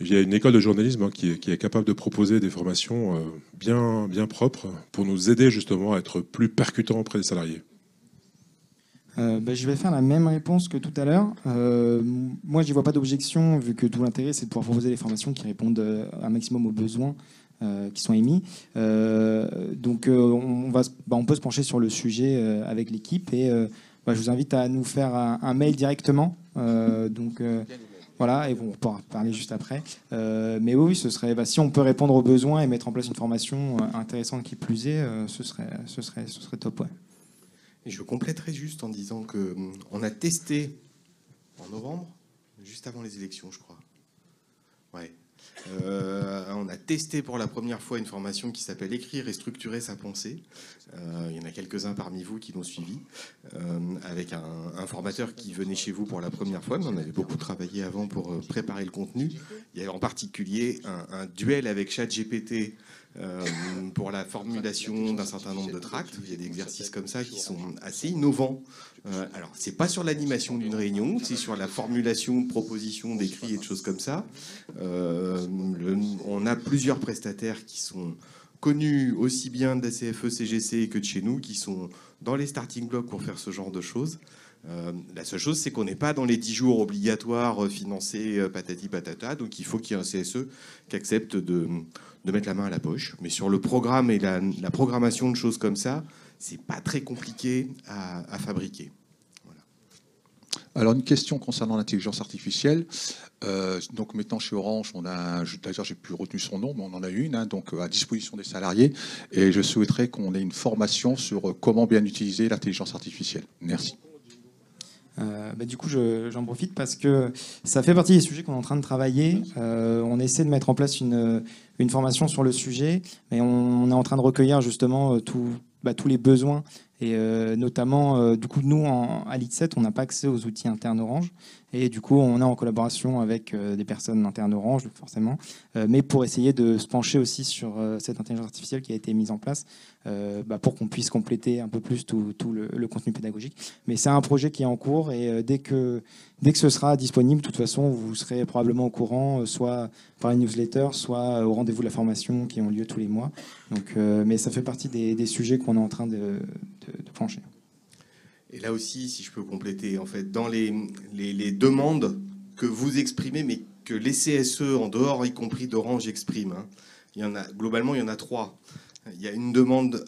[0.00, 3.16] Il y a une école de journalisme hein, qui, est, capable de proposer des formations
[3.16, 3.20] euh,
[3.58, 7.62] bien, bien propres pour nous aider justement à être plus percutants auprès des salariés?
[9.18, 11.34] Euh, ben, je vais faire la même réponse que tout à l'heure.
[11.44, 14.96] Moi, je n'y vois pas d'objection, vu que tout l'intérêt, c'est de pouvoir proposer des
[14.96, 17.16] formations qui répondent un maximum aux besoins
[17.94, 18.42] qui sont émis.
[18.74, 23.50] donc, on, va, ben, on peut se pencher sur le sujet avec l'équipe et
[24.06, 26.36] ben, je vous invite à nous faire un, mail directement.
[26.56, 27.42] donc,
[28.18, 29.82] voilà, et on pourra parler juste après.
[30.10, 33.14] mais oui, ce serait, si on peut répondre aux besoins et mettre en place une
[33.14, 36.84] formation intéressante qui plus est, ce, serait, ce, serait, ce serait top.
[37.86, 40.78] Je compléterai juste en disant que hum, on a testé
[41.58, 42.06] en novembre,
[42.64, 43.78] juste avant les élections, je crois.
[44.94, 45.12] Ouais.
[45.82, 49.80] Euh, on a testé pour la première fois une formation qui s'appelle Écrire et structurer
[49.80, 50.42] sa pensée.
[50.94, 52.98] Euh, il y en a quelques-uns parmi vous qui l'ont suivi,
[53.54, 57.10] euh, avec un, formateur qui venait chez vous pour la première fois, mais on avait
[57.10, 59.30] beaucoup travaillé avant pour préparer le contenu.
[59.74, 62.74] Il y a en particulier un, un duel avec ChatGPT
[63.20, 63.44] euh,
[63.94, 66.14] pour la formulation d'un certain nombre de tracts.
[66.24, 68.62] Il y a des exercices comme ça qui sont assez innovants.
[69.06, 73.54] Euh, alors, c'est pas sur l'animation d'une réunion, c'est sur la formulation de propositions, d'écrits
[73.54, 74.26] et de choses comme ça.
[74.80, 75.46] Euh,
[76.26, 78.16] on a plusieurs prestataires qui sont
[78.60, 82.46] connus aussi bien de la CFE, CGC que de chez nous, qui sont dans les
[82.46, 84.18] starting blocks pour faire ce genre de choses.
[85.14, 89.34] La seule chose, c'est qu'on n'est pas dans les 10 jours obligatoires financés patati patata,
[89.34, 90.46] donc il faut qu'il y ait un CSE
[90.88, 91.68] qui accepte de,
[92.24, 93.14] mettre la main à la poche.
[93.20, 96.02] Mais sur le programme et la, programmation de choses comme ça,
[96.38, 98.90] c'est pas très compliqué à, fabriquer.
[100.74, 102.86] Alors une question concernant l'intelligence artificielle.
[103.44, 106.94] Euh, donc maintenant chez Orange, on a, d'ailleurs j'ai plus retenu son nom, mais on
[106.94, 108.92] en a une, hein, donc à disposition des salariés.
[109.30, 113.44] Et je souhaiterais qu'on ait une formation sur comment bien utiliser l'intelligence artificielle.
[113.60, 113.96] Merci.
[115.18, 118.58] Euh, bah, du coup, j'en profite parce que ça fait partie des sujets qu'on est
[118.58, 119.42] en train de travailler.
[119.56, 121.42] Euh, on essaie de mettre en place une,
[121.88, 125.20] formation sur le sujet, mais on, est en train de recueillir justement euh,
[125.82, 126.64] bah, tous les besoins.
[127.04, 131.32] Et notamment, du coup, nous, à l'IT7, on n'a pas accès aux outils internes Orange.
[131.74, 135.38] Et du coup, on est en collaboration avec euh, des personnes internes Orange, forcément,
[135.74, 138.94] euh, mais pour essayer de se pencher aussi sur euh, cette intelligence artificielle qui a
[138.94, 139.66] été mise en place,
[140.46, 143.56] bah, pour qu'on puisse compléter un peu plus tout, le, contenu pédagogique.
[143.86, 146.02] Mais c'est un projet qui est en cours et dès, que,
[146.42, 149.88] dès que ce sera disponible, de toute façon, vous serez probablement au courant, soit
[150.20, 153.30] par une newsletter, soit au rendez-vous de la formation qui ont lieu tous les mois.
[153.70, 156.38] Donc, mais ça fait partie des, sujets qu'on est en train de
[157.12, 157.40] plancher.
[158.50, 160.72] Et là aussi, si je peux compléter, en fait, dans les,
[161.12, 162.20] les, demandes
[162.56, 166.66] que vous exprimez, mais que les CSE, en dehors, y compris d'Orange, expriment, hein,
[167.16, 168.58] il y en a, globalement, il y en a trois.
[169.12, 170.04] Il y a une demande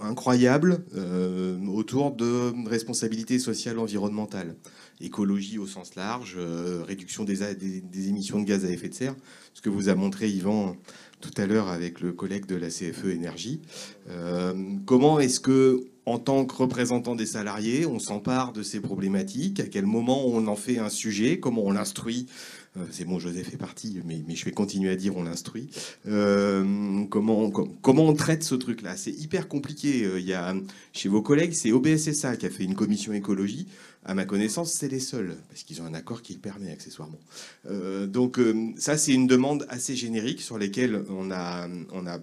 [0.00, 4.54] incroyable euh, autour de responsabilité sociale environnementale,
[5.00, 9.16] écologie au sens large, euh, réduction des, des, émissions de gaz à effet de serre,
[9.54, 10.76] ce que vous a montré Yvan
[11.20, 13.60] tout à l'heure avec le collègue de la CFE Énergie.
[14.08, 14.54] Euh,
[14.86, 19.66] comment est-ce que en tant que représentant des salariés, on s'empare de ces problématiques, à
[19.66, 22.26] quel moment on en fait un sujet, comment on l'instruit?
[22.76, 25.68] Euh, c'est bon, Joseph est parti, mais, je vais continuer à dire on l'instruit.
[26.06, 27.50] Euh, comment,
[27.82, 28.96] on traite ce truc-là?
[28.96, 30.04] C'est hyper compliqué.
[30.04, 30.54] Euh, y a,
[30.92, 33.66] chez vos collègues, c'est OBSSA qui a fait une commission écologie.
[34.04, 37.18] À ma connaissance, c'est les seuls, parce qu'ils ont un accord qui le permet accessoirement.
[38.06, 38.40] donc
[38.78, 40.56] ça, c'est une demande assez générique sur
[41.30, 42.18] a, on a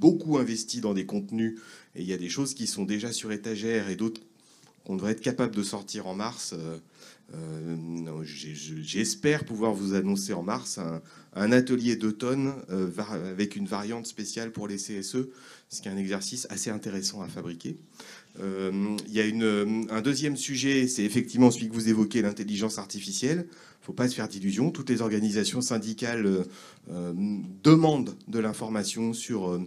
[0.00, 1.60] beaucoup investi dans des contenus
[1.94, 4.22] et il y a des choses qui sont déjà sur étagère et d'autres
[4.84, 6.54] qu'on devrait être capable de sortir en mars.
[6.56, 6.78] Euh,
[7.34, 10.80] euh, j'espère pouvoir vous annoncer en mars
[11.34, 12.90] un, atelier d'automne euh,
[13.30, 15.28] avec une variante spéciale pour les CSE,
[15.68, 17.76] ce qui est un exercice assez intéressant à fabriquer.
[18.40, 23.46] il y a un deuxième sujet, c'est effectivement celui que vous évoquez, l'intelligence artificielle.
[23.46, 24.72] Il ne faut pas se faire d'illusions.
[24.72, 26.44] Toutes les organisations syndicales
[27.62, 29.60] demandent de l'information sur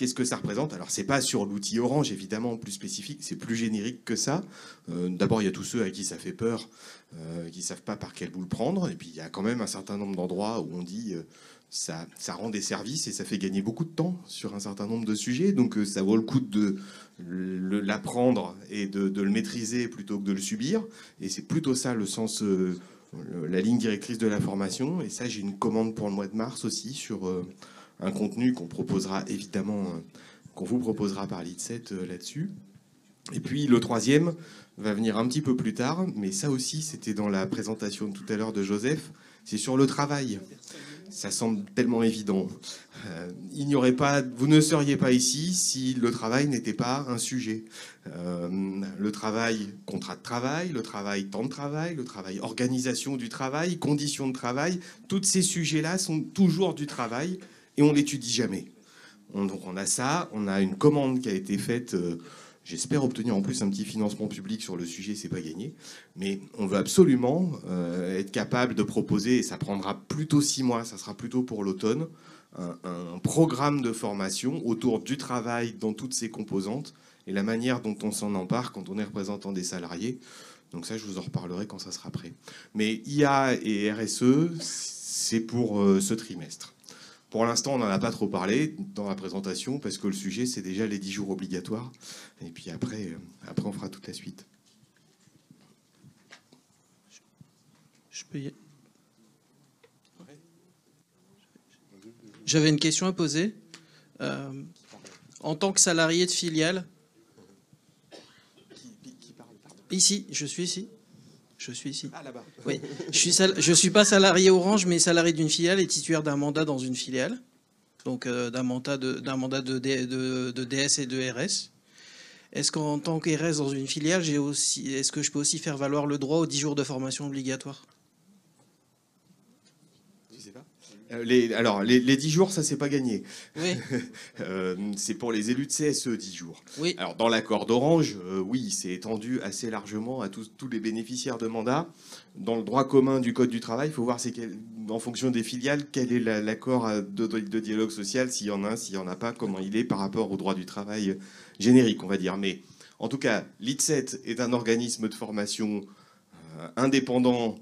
[0.00, 0.72] Qu'est-ce que ça représente?
[0.72, 4.40] Alors, c'est pas sur l'outil Orange, évidemment, plus spécifique, c'est plus générique que ça.
[4.88, 6.70] Euh, d'abord, il y a tous ceux à qui ça fait peur,
[7.18, 8.88] euh, qui ne savent pas par quel bout le prendre.
[8.88, 11.24] Et puis, il y a quand même un certain nombre d'endroits où on dit euh,
[11.68, 14.86] ça, ça rend des services et ça fait gagner beaucoup de temps sur un certain
[14.86, 15.52] nombre de sujets.
[15.52, 16.78] Donc, ça vaut le coup de
[17.18, 20.82] l'apprendre et de, de, le maîtriser plutôt que de le subir.
[21.20, 22.42] Et c'est plutôt ça le sens
[23.50, 25.02] la ligne directrice de la formation.
[25.02, 27.30] Et ça, j'ai une commande pour le mois de mars aussi sur
[28.00, 29.84] un contenu qu'on proposera évidemment,
[30.54, 32.50] qu'on vous proposera par l'IT7 là-dessus.
[33.32, 34.34] Et puis le troisième
[34.78, 38.24] va venir un petit peu plus tard, mais ça aussi, c'était dans la présentation tout
[38.28, 39.10] à l'heure de Joseph,
[39.44, 40.40] c'est sur le travail.
[41.10, 42.46] Ça semble tellement évident.
[43.06, 47.04] Euh, il n'y aurait pas, vous ne seriez pas ici si le travail n'était pas
[47.08, 47.64] un sujet.
[48.06, 48.48] Euh,
[48.96, 53.78] le travail, contrat de travail, le travail, temps de travail, le travail, organisation du travail,
[53.78, 57.40] conditions de travail, tous ces sujets-là sont toujours du travail
[57.80, 58.66] et on l'étudie jamais.
[59.34, 61.94] donc on a ça, on a une commande qui a été faite.
[61.94, 62.18] Euh,
[62.62, 65.74] J'espère obtenir en plus un petit financement public sur le sujet, c'est pas gagné.
[66.14, 70.84] Mais on veut absolument euh, être capable de proposer, et ça prendra plutôt six mois,
[70.84, 72.06] ça sera plutôt pour l'automne,
[72.58, 76.94] un, programme de formation autour du travail dans toutes ses composantes
[77.26, 80.20] et la manière dont on s'en empare quand on est représentant des salariés.
[80.72, 82.34] Donc ça, je vous en reparlerai quand ça sera prêt.
[82.74, 86.74] Mais IA et RSE, c'est pour euh, ce trimestre.
[87.30, 90.46] Pour l'instant, on n'en a pas trop parlé dans la présentation parce que le sujet,
[90.46, 91.92] c'est déjà les 10 jours obligatoires.
[92.44, 94.46] Et puis après, euh, après on fera toute la suite.
[98.10, 98.52] Je peux y...
[102.44, 103.54] J'avais une question à poser.
[104.20, 104.64] Euh,
[105.38, 106.84] en tant que salarié de filiale,
[109.92, 110.88] ici, je suis ici.
[111.70, 112.10] Je suis ici.
[112.12, 112.44] Ah, là-bas.
[112.66, 112.80] Oui.
[113.12, 116.78] Je ne suis, pas salarié Orange, mais salarié d'une filiale et titulaire d'un mandat dans
[116.78, 117.40] une filiale.
[118.04, 121.70] Donc euh, d'un mandat, de, mandat de, de, DS et de RS.
[122.52, 125.76] Est-ce qu'en tant que RS dans une filiale, aussi, est-ce que je peux aussi faire
[125.76, 127.86] valoir le droit aux 10 jours de formation obligatoire
[130.32, 133.24] Euh, les, alors, les, les, 10 jours, ça, c'est pas gagné.
[133.56, 133.74] Oui.
[134.40, 136.62] euh, c'est pour les élus de CSE, 10 jours.
[136.78, 136.94] Oui.
[136.98, 141.38] Alors, dans l'accord d'Orange, euh, oui, c'est étendu assez largement à tous, tous, les bénéficiaires
[141.38, 141.88] de mandat.
[142.36, 144.18] Dans le droit commun du Code du travail, il faut voir,
[144.88, 148.70] en fonction des filiales, quel est l'accord de, de, dialogue social, s'il y en a
[148.70, 151.18] un, s'il n'y en a pas, comment il est par rapport au droit du travail
[151.58, 152.36] générique, on va dire.
[152.36, 152.60] Mais
[153.00, 155.82] en tout cas, l'IT7 est un organisme de formation
[156.58, 157.58] euh, indépendant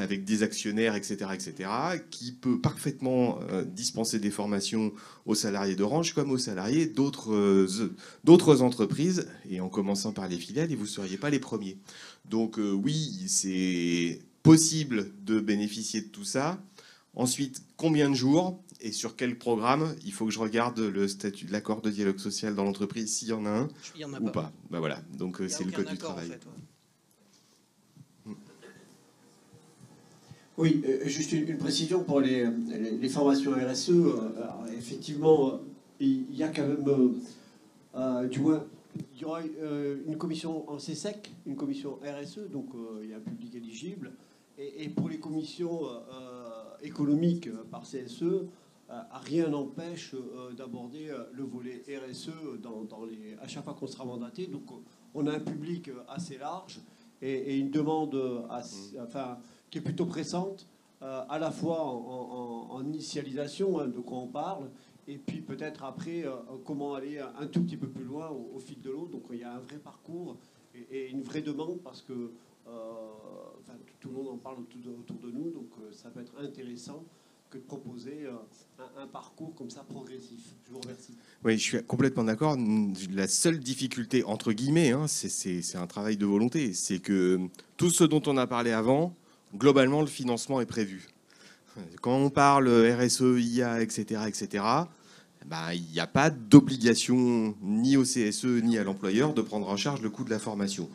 [0.00, 1.70] avec des actionnaires, etc., etc.,
[2.10, 4.92] qui peut parfaitement euh, dispenser des formations
[5.26, 10.72] aux salariés d'Orange comme aux salariés d'autres euh, entreprises, et en commençant par les filiales,
[10.72, 11.78] et vous ne seriez pas les premiers.
[12.24, 16.62] Donc euh, oui, c'est possible de bénéficier de tout ça.
[17.14, 19.94] Ensuite, combien de jours et sur quel programme?
[20.04, 23.28] Il faut que je regarde le statut de l'accord de dialogue social dans l'entreprise, s'il
[23.28, 23.68] y en a un
[24.20, 24.52] ou pas.
[24.70, 26.30] Ben voilà, donc c'est le code du travail.
[30.60, 32.44] Oui, euh, juste une, précision pour les,
[33.08, 33.92] formations RSE.
[33.92, 34.12] Euh,
[34.76, 35.56] effectivement, euh,
[36.00, 38.62] il y a quand même, du moins,
[39.14, 42.66] il y aura une commission en CSEC, une commission RSE, donc
[43.02, 44.12] il y a un public éligible.
[44.58, 45.80] Et, pour les commissions
[46.82, 48.44] économiques par CSE,
[49.12, 50.14] rien n'empêche
[50.58, 54.46] d'aborder le volet RSE dans, les, à chaque fois qu'on sera mandaté.
[54.46, 54.64] Donc
[55.14, 56.80] on a un public assez large
[57.22, 59.38] et, une demande assez, enfin,
[59.70, 60.66] qui est plutôt pressante,
[61.02, 64.70] euh, à la fois en, initialisation, hein, de quoi on parle,
[65.06, 66.32] et puis peut-être après euh,
[66.64, 69.08] comment aller un tout petit peu plus loin au, fil de l'eau.
[69.10, 70.36] Donc il y a un vrai parcours
[70.74, 72.32] et, une vraie demande parce que
[72.68, 72.70] euh,
[74.00, 77.04] tout, le monde en parle autour de, nous, donc ça peut être intéressant
[77.48, 78.28] que de proposer
[78.96, 80.54] un, parcours comme ça progressif.
[80.66, 81.14] Je vous remercie.
[81.44, 82.56] Oui, je suis complètement d'accord.
[83.10, 87.40] La seule difficulté, entre guillemets, hein, c'est un travail de volonté, c'est que
[87.76, 89.14] tout ce dont on a parlé avant,
[89.56, 91.08] globalement, le financement est prévu.
[92.00, 94.64] Quand on parle RSE, IA, etc., etc.,
[95.46, 99.76] bah, il n'y a pas d'obligation ni au CSE ni à l'employeur de prendre en
[99.76, 100.88] charge le coût de la formation.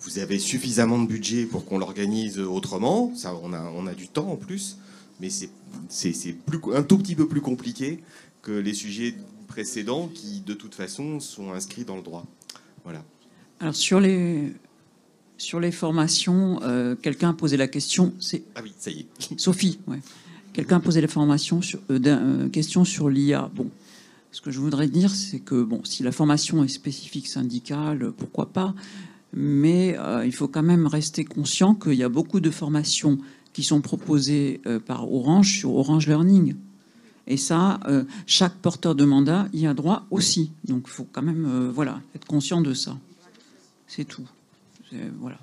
[0.00, 4.08] Vous avez suffisamment de budget pour qu'on l'organise autrement, ça, on, a, on a du
[4.08, 4.78] temps en plus,
[5.20, 5.50] mais c'est
[6.74, 8.00] un tout petit peu plus compliqué
[8.42, 9.14] que les sujets
[9.46, 12.26] précédents qui, de toute façon, sont inscrits dans le droit.
[12.84, 13.02] Voilà.
[13.60, 14.52] Alors sur les,
[15.38, 18.14] sur les formations, euh, quelqu'un a posé la question.
[18.20, 19.06] C'est ah oui, ça y est.
[19.38, 20.00] Sophie, ouais.
[20.52, 23.50] Quelqu'un a posé la formation sur, euh, euh, question sur l'IA.
[23.54, 23.68] Bon,
[24.32, 28.46] ce que je voudrais dire, c'est que bon, si la formation est spécifique syndicale, pourquoi
[28.46, 28.74] pas.
[29.38, 33.18] Mais il faut quand même rester conscient qu'il y a beaucoup de formations
[33.52, 36.54] qui sont proposées par Orange sur Orange Learning.
[37.26, 37.80] Et ça,
[38.26, 40.52] chaque porteur de mandat y a droit aussi.
[40.64, 42.96] Donc il faut quand même voilà, être conscient de ça.
[43.86, 44.26] C'est tout.
[45.20, 45.38] Voilà.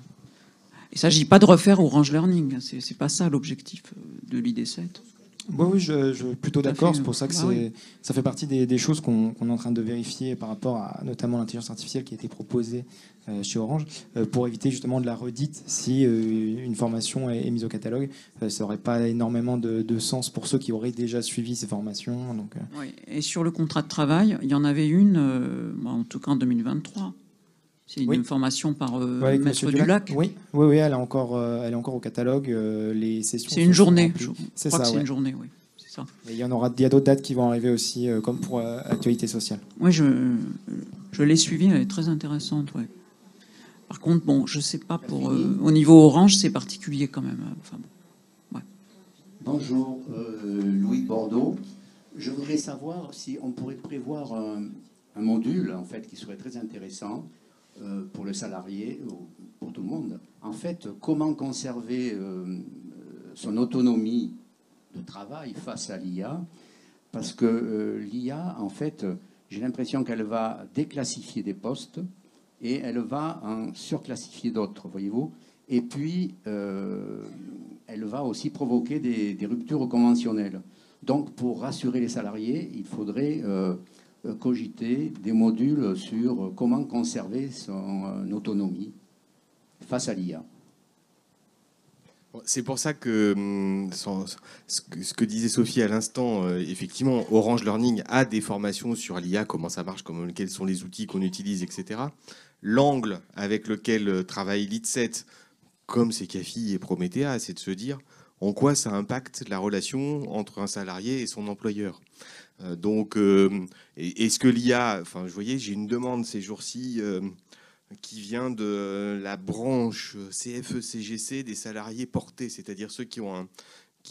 [0.92, 4.82] Il ne s'agit pas de refaire Orange Learning, c'est pas ça l'objectif euh, de l'ID7.
[5.50, 6.94] Bah oui, je, suis plutôt d'accord.
[6.96, 7.70] C'est pour ça que Bah oui.
[8.00, 11.02] ça fait partie des, des choses qu'on est en train de vérifier par rapport à
[11.04, 12.84] notamment l'intelligence artificielle qui a été proposée
[13.28, 13.84] euh, chez Orange
[14.16, 17.68] euh, pour éviter justement de la redite si euh, une formation est, est mise au
[17.68, 18.08] catalogue.
[18.42, 21.66] Euh, ça n'aurait pas énormément de, de sens pour ceux qui auraient déjà suivi ces
[21.66, 22.32] formations.
[22.32, 22.94] Donc, euh, Oui.
[23.08, 26.20] Et sur le contrat de travail, il y en avait une, euh, bah, en tout
[26.20, 27.12] cas en 2023.
[27.86, 28.24] C'est une Oui.
[28.24, 30.10] formation par euh, Ouais, Maître Monsieur Dulac.
[30.14, 32.50] Oui, oui, oui, elle est encore, euh, elle est encore au catalogue.
[32.50, 33.50] euh, les sessions.
[33.52, 34.12] C'est une journée.
[34.16, 34.84] Je C'est crois ça.
[34.84, 35.00] que c'est ouais.
[35.02, 35.48] une journée, oui.
[35.76, 36.06] C'est ça.
[36.28, 38.20] Et il y en aura, il y a d'autres dates qui vont arriver aussi, euh,
[38.22, 39.60] comme pour euh, actualité sociale.
[39.80, 40.04] Oui, je,
[41.12, 42.72] je l'ai suivie, elle est très intéressante.
[42.74, 42.88] Ouais.
[43.88, 47.38] Par contre, bon, je sais pas pour euh, au niveau Orange, c'est particulier quand même.
[47.60, 47.76] Enfin,
[48.50, 48.60] bon.
[49.44, 51.56] Bonjour, euh, Louis de Bordeaux.
[52.16, 54.68] Je voudrais savoir si on pourrait prévoir un,
[55.16, 57.43] un module en fait qui serait très intéressant euh,
[58.12, 59.26] pour le salarié ou
[59.58, 60.20] pour tout le monde.
[60.42, 62.58] En fait, comment conserver euh,
[63.34, 64.32] son autonomie
[64.94, 66.44] de travail face à l'IA
[67.12, 69.06] Parce que euh, l'IA, en fait,
[69.48, 72.00] j'ai l'impression qu'elle va déclassifier des postes
[72.60, 75.32] et elle va en surclassifier d'autres, voyez-vous?
[75.68, 77.22] Et puis, euh,
[77.86, 80.60] elle va aussi provoquer des, ruptures conventionnelles.
[81.02, 83.74] Donc, pour rassurer les salariés, il faudrait euh, euh,
[84.32, 88.92] cogiter des modules sur comment conserver son euh, autonomie
[89.86, 90.42] face à l'IA.
[92.44, 93.90] C'est pour ça que hum,
[94.90, 99.20] que ce que disait Sophie à l'instant, euh, effectivement, Orange Learning a des formations sur
[99.20, 102.00] l'IA, comment ça marche, comment, quels sont les outils qu'on utilise, etc.
[102.60, 105.26] L'angle avec lequel euh, travaille l'ITSET,
[105.86, 107.98] comme c'est CAFI et Promethea, c'est de se dire
[108.40, 112.00] en quoi ça impacte la relation entre un salarié et son employeur.
[112.62, 117.20] Euh, donc, euh, est-ce que l'IA, enfin, je voyais, j'ai une demande ces jours-ci euh,
[118.00, 123.20] qui vient de la branche E CFE-CGC des salariés portés, c'est-à-dire ceux qui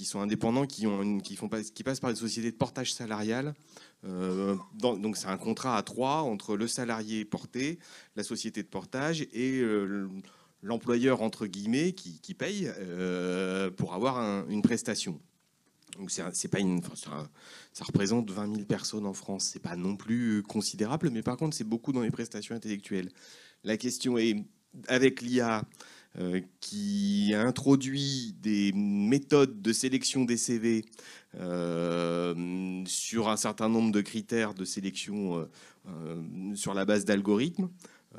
[0.05, 0.85] sont indépendants, qui,
[1.35, 3.53] font pas, qui passent par une société de portage salarial.
[4.05, 7.79] Euh, donc c'est un contrat à trois entre le salarié porté,
[8.17, 10.09] la société de portage et euh,
[10.61, 15.19] l'employeur entre guillemets qui, paye euh, pour avoir un- une prestation.
[15.97, 19.49] Donc c'est pas une, ça représente 20 000 personnes en France.
[19.51, 23.09] C'est pas non plus considérable, mais par contre c'est beaucoup dans les prestations intellectuelles.
[23.63, 24.43] La question est
[24.87, 25.63] avec l'IA
[26.19, 30.85] euh, qui a introduit des méthodes de sélection des CV
[31.39, 35.45] euh, sur un certain nombre de critères de sélection euh,
[35.87, 37.69] euh, sur la base d'algorithmes.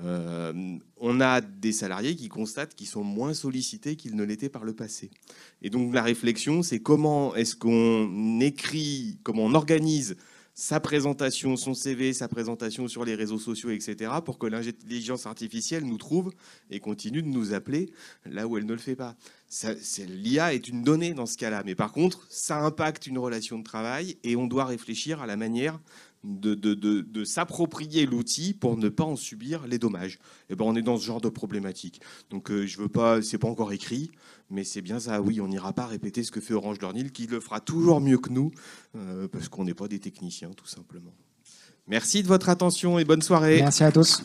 [0.02, 4.64] Euh, on a des salariés qui constatent qu'ils sont moins sollicités qu'ils ne l'étaient par
[4.64, 5.10] le passé.
[5.62, 10.16] Et donc la réflexion, c'est comment est-ce qu'on écrit, comment on organise
[10.56, 15.84] sa présentation, son CV, sa présentation sur les réseaux sociaux, etc., pour que l'intelligence artificielle
[15.84, 16.32] nous trouve
[16.70, 17.90] et continue de nous appeler
[18.24, 19.16] là où elle ne le fait pas.
[20.08, 23.64] L'IA est une donnée dans ce cas-là, mais par contre, ça impacte une relation de
[23.64, 25.80] travail et on doit réfléchir à la manière
[26.24, 30.18] de, s'approprier l'outil pour ne pas en subir les dommages.
[30.50, 32.00] Et ben, on est dans ce genre de problématique.
[32.30, 34.10] Donc, euh, je veux pas, c'est pas encore écrit,
[34.50, 35.20] mais c'est bien ça.
[35.20, 38.18] Oui, on n'ira pas répéter ce que fait Orange Learning, qui le fera toujours mieux
[38.18, 38.50] que nous,
[38.96, 41.14] euh, parce qu'on n'est pas des techniciens, tout simplement.
[41.86, 43.58] Merci de votre attention et bonne soirée.
[43.58, 44.22] Merci à tous.